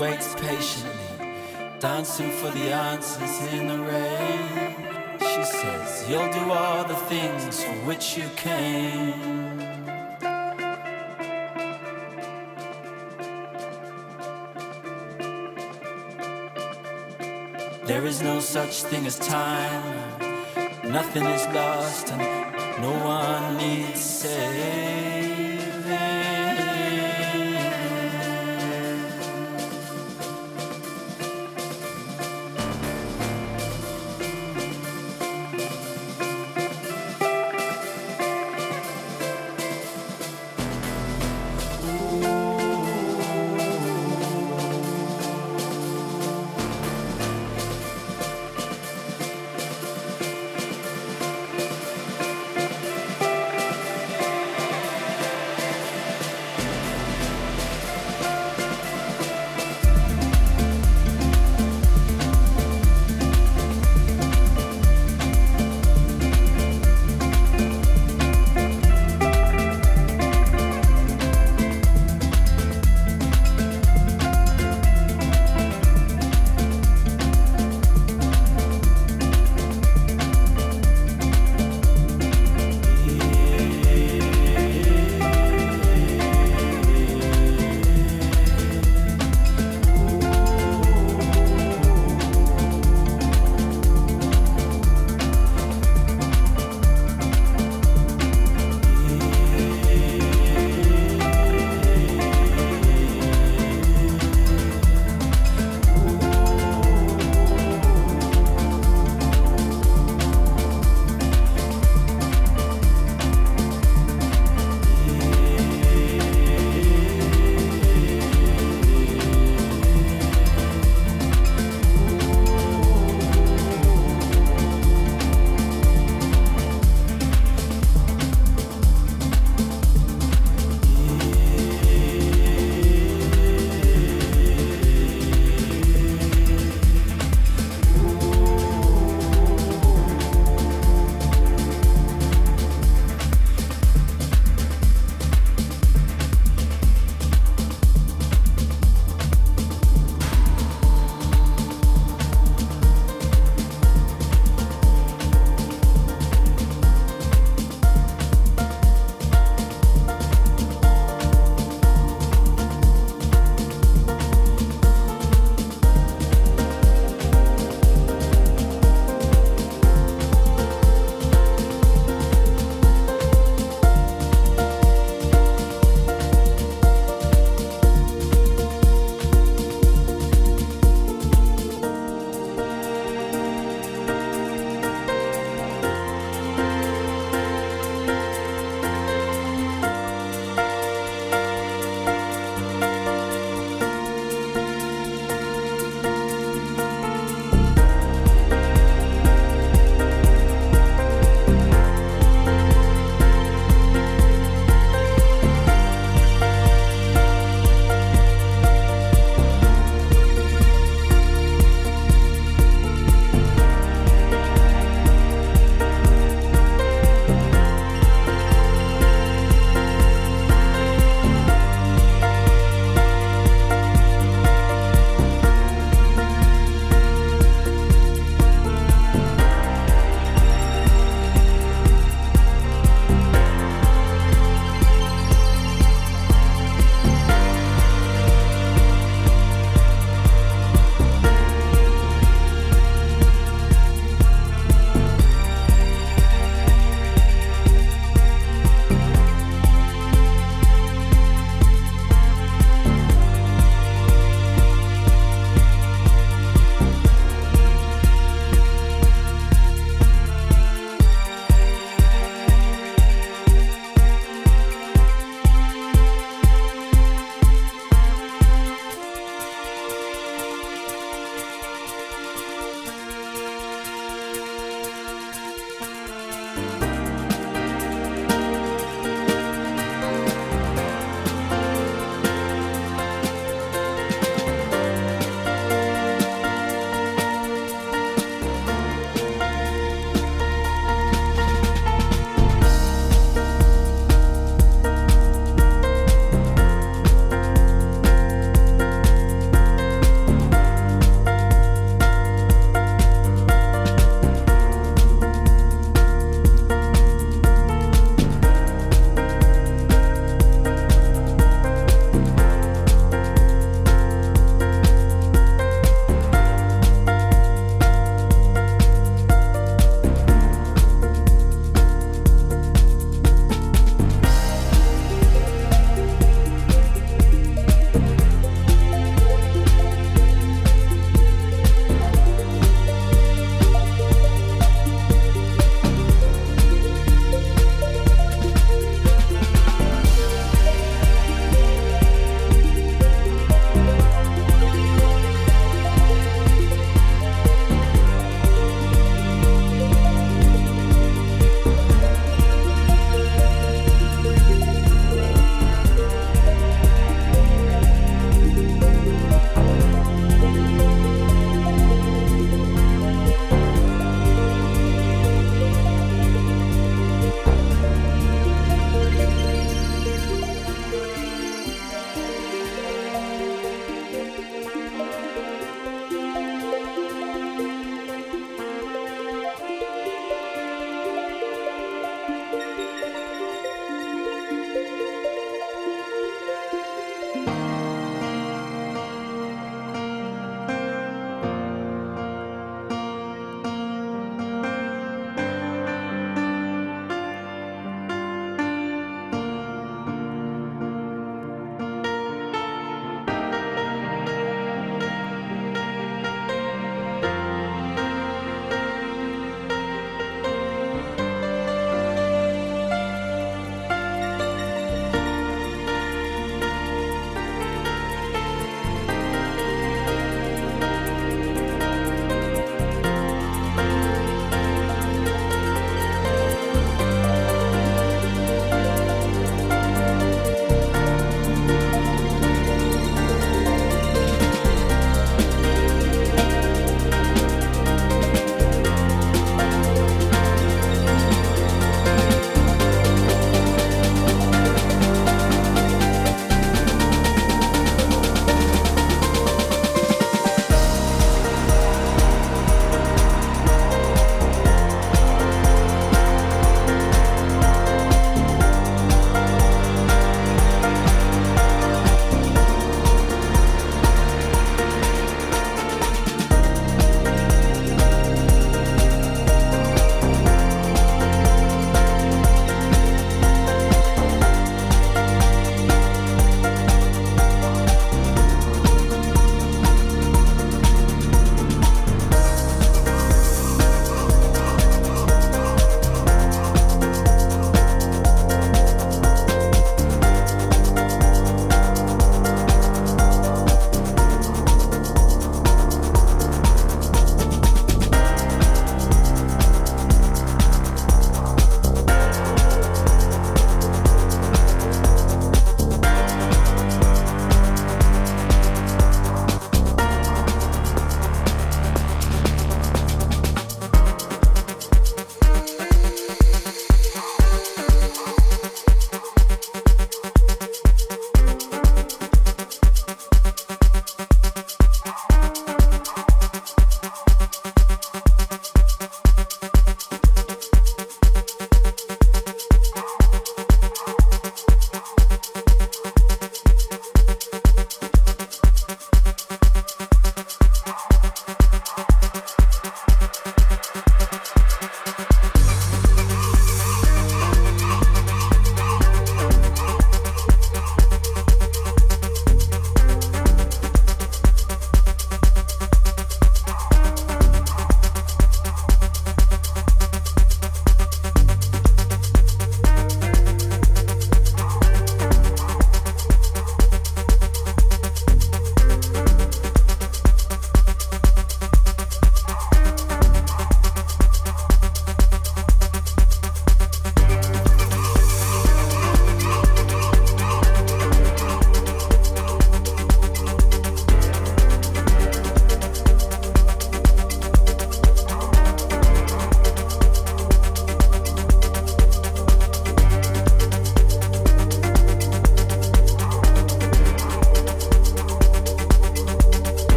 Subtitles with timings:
[0.00, 1.28] waits patiently,
[1.78, 4.74] dancing for the answers in the rain.
[5.20, 9.58] She says, You'll do all the things for which you came.
[17.84, 19.82] There is no such thing as time.
[20.82, 24.79] Nothing is lost and no one needs saving.